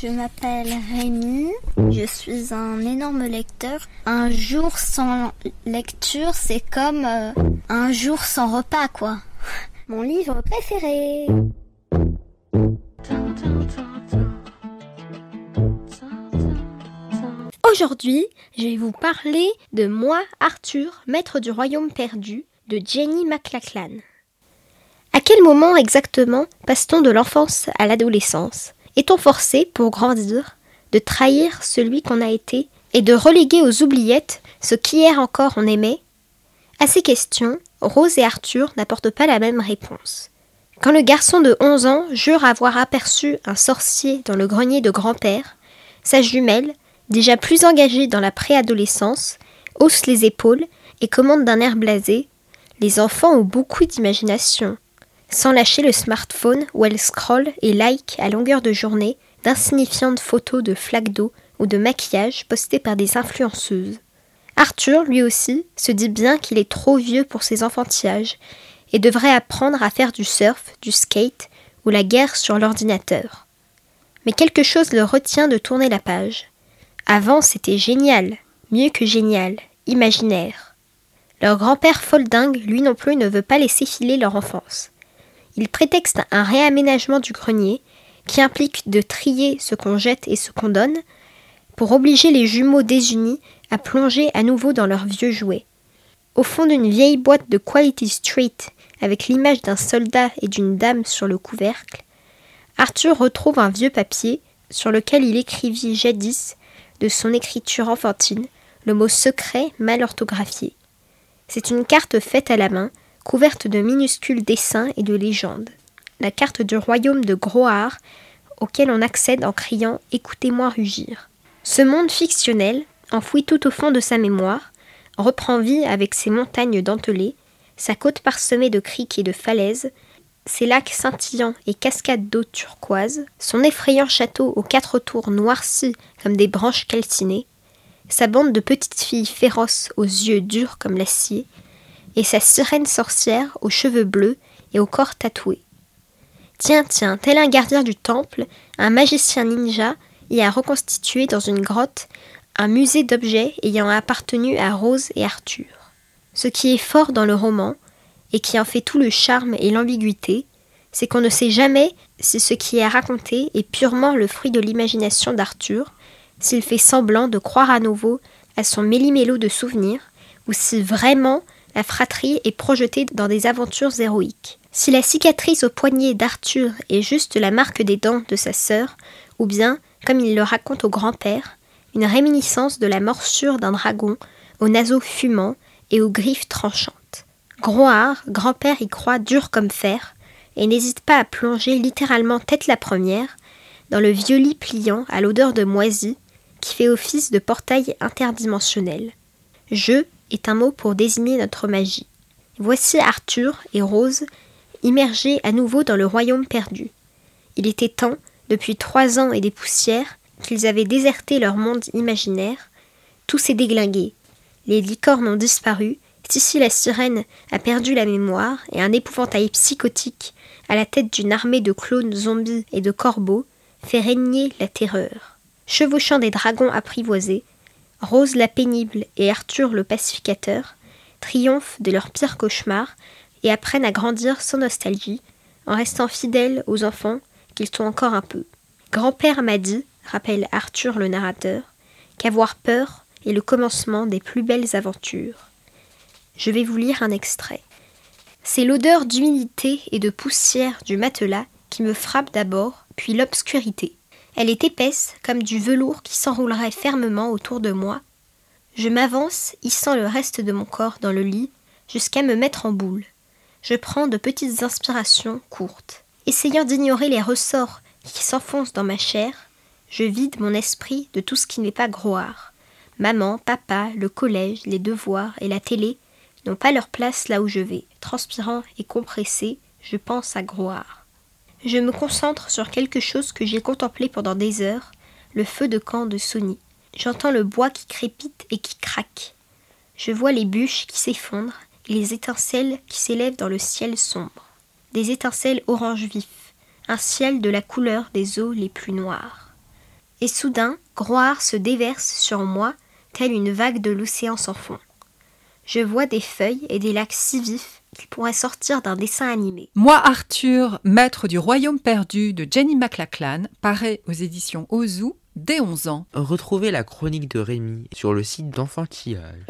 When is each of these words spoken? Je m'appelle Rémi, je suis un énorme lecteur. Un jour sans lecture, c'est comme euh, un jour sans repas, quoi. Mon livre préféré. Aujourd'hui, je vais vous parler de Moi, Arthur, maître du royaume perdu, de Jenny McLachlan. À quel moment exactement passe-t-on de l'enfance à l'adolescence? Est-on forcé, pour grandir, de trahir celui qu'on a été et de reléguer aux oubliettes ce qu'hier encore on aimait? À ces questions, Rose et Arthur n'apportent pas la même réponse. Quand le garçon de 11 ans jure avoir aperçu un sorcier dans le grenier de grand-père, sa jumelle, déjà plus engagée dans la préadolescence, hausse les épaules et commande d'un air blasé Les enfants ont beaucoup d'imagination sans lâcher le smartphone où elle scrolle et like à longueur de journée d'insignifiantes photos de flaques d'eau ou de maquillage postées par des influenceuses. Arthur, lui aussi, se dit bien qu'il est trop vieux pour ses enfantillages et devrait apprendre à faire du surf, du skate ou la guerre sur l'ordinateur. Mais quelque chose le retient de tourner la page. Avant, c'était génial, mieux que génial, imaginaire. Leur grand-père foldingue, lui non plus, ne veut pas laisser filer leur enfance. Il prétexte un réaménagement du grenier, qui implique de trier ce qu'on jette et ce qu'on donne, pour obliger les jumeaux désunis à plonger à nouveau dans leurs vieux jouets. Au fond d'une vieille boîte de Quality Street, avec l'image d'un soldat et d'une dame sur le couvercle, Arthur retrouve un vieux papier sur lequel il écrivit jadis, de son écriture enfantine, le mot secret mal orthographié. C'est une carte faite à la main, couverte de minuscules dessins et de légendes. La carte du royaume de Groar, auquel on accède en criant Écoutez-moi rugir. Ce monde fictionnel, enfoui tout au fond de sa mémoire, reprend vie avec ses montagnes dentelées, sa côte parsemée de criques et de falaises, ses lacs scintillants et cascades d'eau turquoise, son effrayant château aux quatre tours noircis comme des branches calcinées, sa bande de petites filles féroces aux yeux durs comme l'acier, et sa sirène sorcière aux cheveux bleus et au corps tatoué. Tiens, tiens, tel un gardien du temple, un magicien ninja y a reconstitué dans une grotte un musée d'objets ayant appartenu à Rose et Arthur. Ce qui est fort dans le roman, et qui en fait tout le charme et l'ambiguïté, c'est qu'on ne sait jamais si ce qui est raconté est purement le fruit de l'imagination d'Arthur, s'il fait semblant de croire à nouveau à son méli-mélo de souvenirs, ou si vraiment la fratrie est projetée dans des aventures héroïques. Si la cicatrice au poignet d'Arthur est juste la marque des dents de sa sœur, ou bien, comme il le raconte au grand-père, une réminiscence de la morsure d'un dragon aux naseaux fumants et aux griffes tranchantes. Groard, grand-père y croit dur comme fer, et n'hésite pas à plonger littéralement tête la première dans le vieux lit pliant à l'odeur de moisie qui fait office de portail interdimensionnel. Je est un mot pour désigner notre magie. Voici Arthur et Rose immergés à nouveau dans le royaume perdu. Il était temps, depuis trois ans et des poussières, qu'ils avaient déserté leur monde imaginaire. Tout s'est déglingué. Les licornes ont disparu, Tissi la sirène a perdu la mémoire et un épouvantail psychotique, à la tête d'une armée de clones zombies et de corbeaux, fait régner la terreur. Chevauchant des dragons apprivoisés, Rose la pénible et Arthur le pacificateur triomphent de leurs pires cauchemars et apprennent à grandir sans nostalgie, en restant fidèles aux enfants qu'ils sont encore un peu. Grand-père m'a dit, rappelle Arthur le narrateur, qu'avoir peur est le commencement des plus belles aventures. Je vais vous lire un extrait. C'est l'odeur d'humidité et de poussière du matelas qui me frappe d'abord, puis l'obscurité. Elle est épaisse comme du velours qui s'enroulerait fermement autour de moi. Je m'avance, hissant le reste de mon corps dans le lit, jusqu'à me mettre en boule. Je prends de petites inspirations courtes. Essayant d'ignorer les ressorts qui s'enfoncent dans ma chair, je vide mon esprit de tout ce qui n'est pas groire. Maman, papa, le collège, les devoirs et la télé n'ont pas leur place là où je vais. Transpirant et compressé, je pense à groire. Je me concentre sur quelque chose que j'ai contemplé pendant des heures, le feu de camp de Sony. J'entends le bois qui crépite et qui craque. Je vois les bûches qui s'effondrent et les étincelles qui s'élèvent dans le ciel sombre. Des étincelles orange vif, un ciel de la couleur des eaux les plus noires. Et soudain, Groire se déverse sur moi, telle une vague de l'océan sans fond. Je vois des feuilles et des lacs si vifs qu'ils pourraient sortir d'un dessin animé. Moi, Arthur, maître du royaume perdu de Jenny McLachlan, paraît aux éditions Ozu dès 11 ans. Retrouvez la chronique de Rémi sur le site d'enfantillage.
Je 0.00 0.06
m'appelle 0.06 0.72
Rémi, 0.94 1.50
je 1.90 2.06
suis 2.06 2.54
un 2.54 2.78
énorme 2.78 3.24
lecteur. 3.24 3.80
Un 4.06 4.30
jour 4.30 4.78
sans 4.78 5.32
lecture, 5.66 6.36
c'est 6.36 6.62
comme 6.70 7.04
euh, 7.04 7.32
un 7.68 7.90
jour 7.90 8.22
sans 8.22 8.56
repas, 8.58 8.86
quoi. 8.86 9.16
Mon 9.88 10.02
livre 10.02 10.40
préféré. 10.48 11.26
Aujourd'hui, 17.68 18.24
je 18.56 18.62
vais 18.62 18.76
vous 18.76 18.92
parler 18.92 19.50
de 19.72 19.88
Moi, 19.88 20.20
Arthur, 20.38 21.02
maître 21.08 21.40
du 21.40 21.50
royaume 21.50 21.90
perdu, 21.90 22.44
de 22.68 22.80
Jenny 22.84 23.24
McLachlan. 23.24 23.90
À 25.12 25.18
quel 25.20 25.42
moment 25.42 25.76
exactement 25.76 26.46
passe-t-on 26.68 27.00
de 27.00 27.10
l'enfance 27.10 27.68
à 27.80 27.88
l'adolescence? 27.88 28.74
Est-on 28.98 29.16
forcé, 29.16 29.64
pour 29.64 29.90
grandir, 29.90 30.56
de 30.90 30.98
trahir 30.98 31.62
celui 31.62 32.02
qu'on 32.02 32.20
a 32.20 32.30
été 32.30 32.68
et 32.92 33.00
de 33.00 33.14
reléguer 33.14 33.62
aux 33.62 33.82
oubliettes 33.82 34.42
ce 34.60 34.74
qu'hier 34.74 35.20
encore 35.20 35.54
on 35.56 35.68
aimait? 35.68 36.00
À 36.80 36.88
ces 36.88 37.00
questions, 37.00 37.58
Rose 37.80 38.18
et 38.18 38.24
Arthur 38.24 38.72
n'apportent 38.76 39.10
pas 39.10 39.28
la 39.28 39.38
même 39.38 39.60
réponse. 39.60 40.30
Quand 40.80 40.90
le 40.90 41.02
garçon 41.02 41.40
de 41.40 41.56
11 41.60 41.86
ans 41.86 42.04
jure 42.10 42.44
avoir 42.44 42.76
aperçu 42.76 43.38
un 43.44 43.54
sorcier 43.54 44.22
dans 44.24 44.34
le 44.34 44.48
grenier 44.48 44.80
de 44.80 44.90
grand-père, 44.90 45.56
sa 46.02 46.20
jumelle, 46.20 46.72
déjà 47.08 47.36
plus 47.36 47.64
engagée 47.64 48.08
dans 48.08 48.20
la 48.20 48.32
préadolescence, 48.32 49.38
hausse 49.78 50.06
les 50.06 50.24
épaules 50.24 50.64
et 51.00 51.06
commande 51.06 51.44
d'un 51.44 51.60
air 51.60 51.76
blasé 51.76 52.28
Les 52.80 52.98
enfants 52.98 53.32
ont 53.32 53.44
beaucoup 53.44 53.84
d'imagination 53.84 54.76
sans 55.30 55.52
lâcher 55.52 55.82
le 55.82 55.92
smartphone 55.92 56.66
où 56.74 56.84
elle 56.84 56.98
scrolle 56.98 57.52
et 57.62 57.72
like 57.72 58.16
à 58.18 58.28
longueur 58.28 58.62
de 58.62 58.72
journée 58.72 59.16
d'insignifiantes 59.44 60.20
photos 60.20 60.62
de 60.62 60.74
flaques 60.74 61.12
d'eau 61.12 61.32
ou 61.58 61.66
de 61.66 61.78
maquillage 61.78 62.46
postées 62.46 62.78
par 62.78 62.96
des 62.96 63.16
influenceuses. 63.16 64.00
Arthur, 64.56 65.04
lui 65.04 65.22
aussi, 65.22 65.66
se 65.76 65.92
dit 65.92 66.08
bien 66.08 66.38
qu'il 66.38 66.58
est 66.58 66.68
trop 66.68 66.96
vieux 66.96 67.24
pour 67.24 67.42
ses 67.42 67.62
enfantillages 67.62 68.38
et 68.92 68.98
devrait 68.98 69.30
apprendre 69.30 69.82
à 69.82 69.90
faire 69.90 70.12
du 70.12 70.24
surf, 70.24 70.72
du 70.82 70.90
skate 70.90 71.48
ou 71.84 71.90
la 71.90 72.02
guerre 72.02 72.34
sur 72.34 72.58
l'ordinateur. 72.58 73.46
Mais 74.26 74.32
quelque 74.32 74.62
chose 74.62 74.92
le 74.92 75.04
retient 75.04 75.46
de 75.46 75.58
tourner 75.58 75.88
la 75.88 76.00
page. 76.00 76.50
Avant, 77.06 77.40
c'était 77.40 77.78
génial, 77.78 78.36
mieux 78.70 78.90
que 78.90 79.06
génial, 79.06 79.56
imaginaire. 79.86 80.74
Leur 81.40 81.56
grand-père 81.56 82.02
foldingue, 82.02 82.56
lui 82.56 82.82
non 82.82 82.94
plus, 82.94 83.14
ne 83.14 83.28
veut 83.28 83.42
pas 83.42 83.58
laisser 83.58 83.86
filer 83.86 84.16
leur 84.16 84.34
enfance. 84.34 84.90
Il 85.58 85.68
prétexte 85.68 86.20
un 86.30 86.44
réaménagement 86.44 87.18
du 87.18 87.32
grenier, 87.32 87.82
qui 88.28 88.40
implique 88.40 88.88
de 88.88 89.02
trier 89.02 89.58
ce 89.58 89.74
qu'on 89.74 89.98
jette 89.98 90.28
et 90.28 90.36
ce 90.36 90.52
qu'on 90.52 90.68
donne, 90.68 90.96
pour 91.74 91.90
obliger 91.90 92.30
les 92.30 92.46
jumeaux 92.46 92.82
désunis 92.82 93.40
à 93.72 93.76
plonger 93.76 94.30
à 94.34 94.44
nouveau 94.44 94.72
dans 94.72 94.86
leurs 94.86 95.06
vieux 95.06 95.32
jouets. 95.32 95.66
Au 96.36 96.44
fond 96.44 96.64
d'une 96.64 96.88
vieille 96.88 97.16
boîte 97.16 97.50
de 97.50 97.58
Quality 97.58 98.08
Street, 98.08 98.54
avec 99.00 99.26
l'image 99.26 99.60
d'un 99.62 99.74
soldat 99.74 100.30
et 100.40 100.46
d'une 100.46 100.76
dame 100.76 101.04
sur 101.04 101.26
le 101.26 101.38
couvercle, 101.38 102.04
Arthur 102.76 103.18
retrouve 103.18 103.58
un 103.58 103.70
vieux 103.70 103.90
papier 103.90 104.40
sur 104.70 104.92
lequel 104.92 105.24
il 105.24 105.36
écrivit 105.36 105.96
jadis, 105.96 106.56
de 107.00 107.08
son 107.08 107.32
écriture 107.32 107.88
enfantine, 107.88 108.46
le 108.84 108.94
mot 108.94 109.08
secret 109.08 109.72
mal 109.80 110.04
orthographié. 110.04 110.76
C'est 111.48 111.70
une 111.70 111.84
carte 111.84 112.20
faite 112.20 112.52
à 112.52 112.56
la 112.56 112.68
main, 112.68 112.92
couverte 113.28 113.68
de 113.68 113.80
minuscules 113.82 114.42
dessins 114.42 114.88
et 114.96 115.02
de 115.02 115.14
légendes. 115.14 115.68
La 116.18 116.30
carte 116.30 116.62
du 116.62 116.78
royaume 116.78 117.26
de 117.26 117.34
Groar, 117.34 117.98
auquel 118.58 118.90
on 118.90 119.02
accède 119.02 119.44
en 119.44 119.52
criant 119.52 120.00
Écoutez-moi 120.12 120.70
rugir. 120.70 121.28
Ce 121.62 121.82
monde 121.82 122.10
fictionnel, 122.10 122.84
enfoui 123.12 123.44
tout 123.44 123.66
au 123.66 123.70
fond 123.70 123.90
de 123.90 124.00
sa 124.00 124.16
mémoire, 124.16 124.72
reprend 125.18 125.60
vie 125.60 125.84
avec 125.84 126.14
ses 126.14 126.30
montagnes 126.30 126.80
dentelées, 126.80 127.36
sa 127.76 127.94
côte 127.94 128.20
parsemée 128.20 128.70
de 128.70 128.80
criques 128.80 129.18
et 129.18 129.22
de 129.22 129.32
falaises, 129.32 129.92
ses 130.46 130.64
lacs 130.64 130.88
scintillants 130.88 131.54
et 131.66 131.74
cascades 131.74 132.30
d'eau 132.30 132.44
turquoise, 132.44 133.26
son 133.38 133.62
effrayant 133.62 134.08
château 134.08 134.54
aux 134.56 134.62
quatre 134.62 134.98
tours 134.98 135.30
noircis 135.30 135.94
comme 136.22 136.34
des 136.34 136.48
branches 136.48 136.86
calcinées, 136.86 137.46
sa 138.08 138.26
bande 138.26 138.52
de 138.52 138.60
petites 138.60 138.98
filles 138.98 139.26
féroces 139.26 139.92
aux 139.98 140.04
yeux 140.04 140.40
durs 140.40 140.78
comme 140.78 140.96
l'acier, 140.96 141.44
et 142.16 142.24
sa 142.24 142.40
sirène 142.40 142.86
sorcière 142.86 143.56
aux 143.60 143.70
cheveux 143.70 144.04
bleus 144.04 144.36
et 144.72 144.80
au 144.80 144.86
corps 144.86 145.14
tatoué. 145.14 145.62
Tiens, 146.58 146.84
tiens, 146.84 147.16
tel 147.16 147.38
un 147.38 147.48
gardien 147.48 147.82
du 147.82 147.94
temple, 147.94 148.46
un 148.78 148.90
magicien 148.90 149.44
ninja 149.44 149.94
y 150.30 150.40
a 150.40 150.50
reconstitué 150.50 151.26
dans 151.26 151.40
une 151.40 151.60
grotte 151.60 152.08
un 152.56 152.68
musée 152.68 153.04
d'objets 153.04 153.54
ayant 153.62 153.88
appartenu 153.88 154.58
à 154.58 154.74
Rose 154.74 155.10
et 155.14 155.24
Arthur. 155.24 155.66
Ce 156.34 156.48
qui 156.48 156.74
est 156.74 156.78
fort 156.78 157.12
dans 157.12 157.24
le 157.24 157.34
roman, 157.34 157.76
et 158.32 158.40
qui 158.40 158.58
en 158.58 158.64
fait 158.64 158.80
tout 158.80 158.98
le 158.98 159.10
charme 159.10 159.54
et 159.58 159.70
l'ambiguïté, 159.70 160.46
c'est 160.92 161.06
qu'on 161.06 161.20
ne 161.20 161.28
sait 161.28 161.50
jamais 161.50 161.92
si 162.20 162.40
ce 162.40 162.54
qui 162.54 162.78
est 162.78 162.88
raconté 162.88 163.50
est 163.54 163.68
purement 163.68 164.14
le 164.14 164.26
fruit 164.26 164.50
de 164.50 164.60
l'imagination 164.60 165.32
d'Arthur, 165.32 165.92
s'il 166.40 166.62
fait 166.62 166.78
semblant 166.78 167.28
de 167.28 167.38
croire 167.38 167.70
à 167.70 167.80
nouveau 167.80 168.20
à 168.56 168.64
son 168.64 168.82
méli-mélo 168.82 169.38
de 169.38 169.48
souvenirs, 169.48 170.00
ou 170.46 170.52
si 170.52 170.82
vraiment 170.82 171.42
la 171.74 171.82
fratrie 171.82 172.40
est 172.44 172.56
projetée 172.56 173.06
dans 173.12 173.28
des 173.28 173.46
aventures 173.46 173.98
héroïques. 174.00 174.58
Si 174.72 174.90
la 174.90 175.02
cicatrice 175.02 175.64
au 175.64 175.70
poignet 175.70 176.14
d'Arthur 176.14 176.72
est 176.88 177.02
juste 177.02 177.36
la 177.36 177.50
marque 177.50 177.82
des 177.82 177.96
dents 177.96 178.22
de 178.28 178.36
sa 178.36 178.52
sœur, 178.52 178.96
ou 179.38 179.46
bien, 179.46 179.78
comme 180.06 180.20
il 180.20 180.34
le 180.34 180.42
raconte 180.42 180.84
au 180.84 180.88
grand-père, 180.88 181.58
une 181.94 182.04
réminiscence 182.04 182.78
de 182.78 182.86
la 182.86 183.00
morsure 183.00 183.58
d'un 183.58 183.72
dragon 183.72 184.16
aux 184.60 184.68
naseaux 184.68 185.00
fumants 185.00 185.56
et 185.90 186.00
aux 186.00 186.10
griffes 186.10 186.48
tranchantes. 186.48 187.26
Groard, 187.60 188.16
grand-père 188.28 188.80
y 188.80 188.88
croit 188.88 189.18
dur 189.18 189.50
comme 189.50 189.70
fer, 189.70 190.14
et 190.56 190.66
n'hésite 190.66 191.00
pas 191.00 191.18
à 191.18 191.24
plonger 191.24 191.78
littéralement 191.78 192.40
tête 192.40 192.66
la 192.66 192.76
première 192.76 193.36
dans 193.90 194.00
le 194.00 194.10
vieux 194.10 194.36
lit 194.36 194.54
pliant 194.54 195.06
à 195.08 195.20
l'odeur 195.20 195.52
de 195.52 195.64
moisie 195.64 196.18
qui 196.60 196.74
fait 196.74 196.88
office 196.88 197.30
de 197.30 197.38
portail 197.38 197.96
interdimensionnel. 198.00 199.12
Je 199.70 200.04
est 200.30 200.48
un 200.48 200.54
mot 200.54 200.72
pour 200.72 200.94
désigner 200.94 201.36
notre 201.36 201.68
magie. 201.68 202.06
Voici 202.58 202.98
Arthur 202.98 203.62
et 203.72 203.82
Rose 203.82 204.24
immergés 204.82 205.40
à 205.42 205.52
nouveau 205.52 205.84
dans 205.84 205.96
le 205.96 206.06
royaume 206.06 206.46
perdu. 206.46 206.90
Il 207.56 207.66
était 207.66 207.88
temps, 207.88 208.16
depuis 208.48 208.76
trois 208.76 209.18
ans 209.18 209.32
et 209.32 209.40
des 209.40 209.50
poussières, 209.50 210.18
qu'ils 210.42 210.66
avaient 210.66 210.84
déserté 210.84 211.38
leur 211.38 211.56
monde 211.56 211.84
imaginaire. 211.94 212.70
Tout 213.26 213.38
s'est 213.38 213.54
déglingué. 213.54 214.14
Les 214.66 214.80
licornes 214.80 215.28
ont 215.28 215.36
disparu, 215.36 215.98
Tissi 216.28 216.58
la 216.58 216.68
sirène 216.68 217.24
a 217.50 217.58
perdu 217.58 217.94
la 217.94 218.04
mémoire 218.04 218.58
et 218.72 218.82
un 218.82 218.92
épouvantail 218.92 219.48
psychotique, 219.48 220.34
à 220.68 220.76
la 220.76 220.84
tête 220.84 221.10
d'une 221.10 221.32
armée 221.32 221.62
de 221.62 221.72
clones 221.72 222.14
zombies 222.14 222.66
et 222.70 222.82
de 222.82 222.90
corbeaux, 222.90 223.46
fait 223.82 224.00
régner 224.00 224.52
la 224.60 224.68
terreur. 224.68 225.38
Chevauchant 225.66 226.18
des 226.18 226.30
dragons 226.30 226.70
apprivoisés, 226.70 227.44
Rose 228.00 228.36
la 228.36 228.48
pénible 228.48 229.06
et 229.16 229.30
Arthur 229.30 229.70
le 229.70 229.84
pacificateur 229.84 230.76
triomphent 231.20 231.80
de 231.80 231.90
leurs 231.90 232.10
pires 232.10 232.36
cauchemars 232.36 232.96
et 233.42 233.50
apprennent 233.50 233.84
à 233.84 233.92
grandir 233.92 234.40
sans 234.40 234.58
nostalgie, 234.58 235.20
en 235.66 235.76
restant 235.76 236.08
fidèles 236.08 236.64
aux 236.66 236.84
enfants 236.84 237.20
qu'ils 237.54 237.74
sont 237.74 237.84
encore 237.84 238.14
un 238.14 238.22
peu. 238.22 238.44
Grand-père 238.92 239.42
m'a 239.42 239.58
dit, 239.58 239.84
rappelle 240.04 240.48
Arthur 240.52 240.98
le 240.98 241.08
narrateur, 241.08 241.62
qu'avoir 242.18 242.54
peur 242.54 243.04
est 243.26 243.32
le 243.32 243.42
commencement 243.42 244.06
des 244.06 244.20
plus 244.20 244.42
belles 244.42 244.76
aventures. 244.76 245.48
Je 246.36 246.50
vais 246.50 246.64
vous 246.64 246.76
lire 246.76 247.02
un 247.02 247.10
extrait. 247.10 247.62
C'est 248.44 248.64
l'odeur 248.64 249.04
d'humidité 249.04 249.82
et 249.90 249.98
de 249.98 250.08
poussière 250.08 250.78
du 250.86 250.96
matelas 250.96 251.46
qui 251.68 251.82
me 251.82 251.92
frappe 251.92 252.32
d'abord, 252.32 252.86
puis 252.96 253.12
l'obscurité. 253.12 253.97
Elle 254.40 254.50
est 254.50 254.62
épaisse 254.62 255.16
comme 255.24 255.42
du 255.42 255.58
velours 255.58 256.04
qui 256.04 256.16
s'enroulerait 256.16 256.70
fermement 256.70 257.32
autour 257.32 257.58
de 257.58 257.72
moi. 257.72 258.02
Je 258.76 258.88
m'avance, 258.88 259.56
hissant 259.64 259.96
le 259.96 260.06
reste 260.06 260.40
de 260.40 260.52
mon 260.52 260.64
corps 260.64 260.98
dans 261.00 261.10
le 261.10 261.22
lit, 261.22 261.50
jusqu'à 261.88 262.22
me 262.22 262.36
mettre 262.36 262.64
en 262.64 262.70
boule. 262.70 263.04
Je 263.62 263.74
prends 263.74 264.06
de 264.06 264.16
petites 264.16 264.62
inspirations 264.62 265.40
courtes. 265.50 266.04
Essayant 266.26 266.62
d'ignorer 266.62 267.08
les 267.08 267.20
ressorts 267.20 267.80
qui 268.04 268.22
s'enfoncent 268.22 268.72
dans 268.72 268.84
ma 268.84 268.96
chair, 268.96 269.32
je 269.90 270.04
vide 270.04 270.38
mon 270.38 270.54
esprit 270.54 271.08
de 271.14 271.20
tout 271.20 271.34
ce 271.34 271.48
qui 271.48 271.60
n'est 271.60 271.72
pas 271.72 271.88
groire. 271.88 272.52
Maman, 273.00 273.38
papa, 273.38 273.88
le 273.96 274.08
collège, 274.08 274.60
les 274.66 274.78
devoirs 274.78 275.34
et 275.40 275.48
la 275.48 275.58
télé 275.58 275.98
n'ont 276.46 276.54
pas 276.54 276.70
leur 276.70 276.86
place 276.86 277.26
là 277.26 277.42
où 277.42 277.48
je 277.48 277.58
vais. 277.58 277.86
Transpirant 278.00 278.62
et 278.78 278.84
compressé, 278.84 279.58
je 279.82 279.96
pense 279.96 280.36
à 280.36 280.44
groire. 280.44 280.97
Je 281.64 281.78
me 281.78 281.90
concentre 281.90 282.50
sur 282.50 282.70
quelque 282.70 283.00
chose 283.00 283.32
que 283.32 283.44
j'ai 283.44 283.60
contemplé 283.60 284.08
pendant 284.08 284.36
des 284.36 284.62
heures, 284.62 284.92
le 285.34 285.44
feu 285.44 285.66
de 285.66 285.78
camp 285.78 286.06
de 286.06 286.16
Sony. 286.16 286.58
J'entends 286.96 287.32
le 287.32 287.42
bois 287.42 287.70
qui 287.70 287.86
crépite 287.86 288.46
et 288.50 288.58
qui 288.58 288.76
craque. 288.76 289.34
Je 289.96 290.12
vois 290.12 290.30
les 290.30 290.44
bûches 290.44 290.86
qui 290.86 290.98
s'effondrent 290.98 291.60
et 291.88 291.94
les 291.94 292.14
étincelles 292.14 292.78
qui 292.86 293.00
s'élèvent 293.00 293.36
dans 293.36 293.48
le 293.48 293.58
ciel 293.58 293.96
sombre. 293.96 294.46
Des 294.92 295.10
étincelles 295.10 295.62
orange 295.66 296.04
vif, 296.04 296.54
un 296.86 296.96
ciel 296.96 297.40
de 297.40 297.50
la 297.50 297.60
couleur 297.62 298.10
des 298.14 298.38
eaux 298.38 298.52
les 298.52 298.68
plus 298.68 298.92
noires. 298.92 299.52
Et 300.20 300.28
soudain, 300.28 300.78
Groire 300.94 301.42
se 301.42 301.56
déverse 301.56 302.18
sur 302.20 302.40
moi, 302.40 302.74
telle 303.12 303.32
une 303.32 303.52
vague 303.52 303.80
de 303.80 303.92
l'océan 303.92 304.36
sans 304.36 304.54
fond. 304.54 304.78
Je 305.68 305.80
vois 305.80 306.06
des 306.06 306.22
feuilles 306.22 306.66
et 306.70 306.78
des 306.78 306.94
lacs 306.94 307.12
si 307.12 307.42
vifs 307.42 307.82
qu'ils 307.94 308.08
pourraient 308.08 308.32
sortir 308.32 308.80
d'un 308.80 308.96
dessin 308.96 309.28
animé. 309.30 309.68
Moi, 309.74 309.96
Arthur, 309.96 310.80
maître 310.82 311.28
du 311.28 311.38
royaume 311.38 311.78
perdu 311.78 312.32
de 312.32 312.48
Jenny 312.50 312.74
McLachlan, 312.74 313.42
paraît 313.60 314.00
aux 314.08 314.12
éditions 314.12 314.66
Ozu 314.70 315.12
dès 315.36 315.60
11 315.60 315.88
ans. 315.88 316.06
Retrouvez 316.14 316.70
la 316.70 316.84
chronique 316.84 317.30
de 317.30 317.40
Rémi 317.40 317.86
sur 317.92 318.14
le 318.14 318.22
site 318.22 318.48
d'enfantillage. 318.48 319.44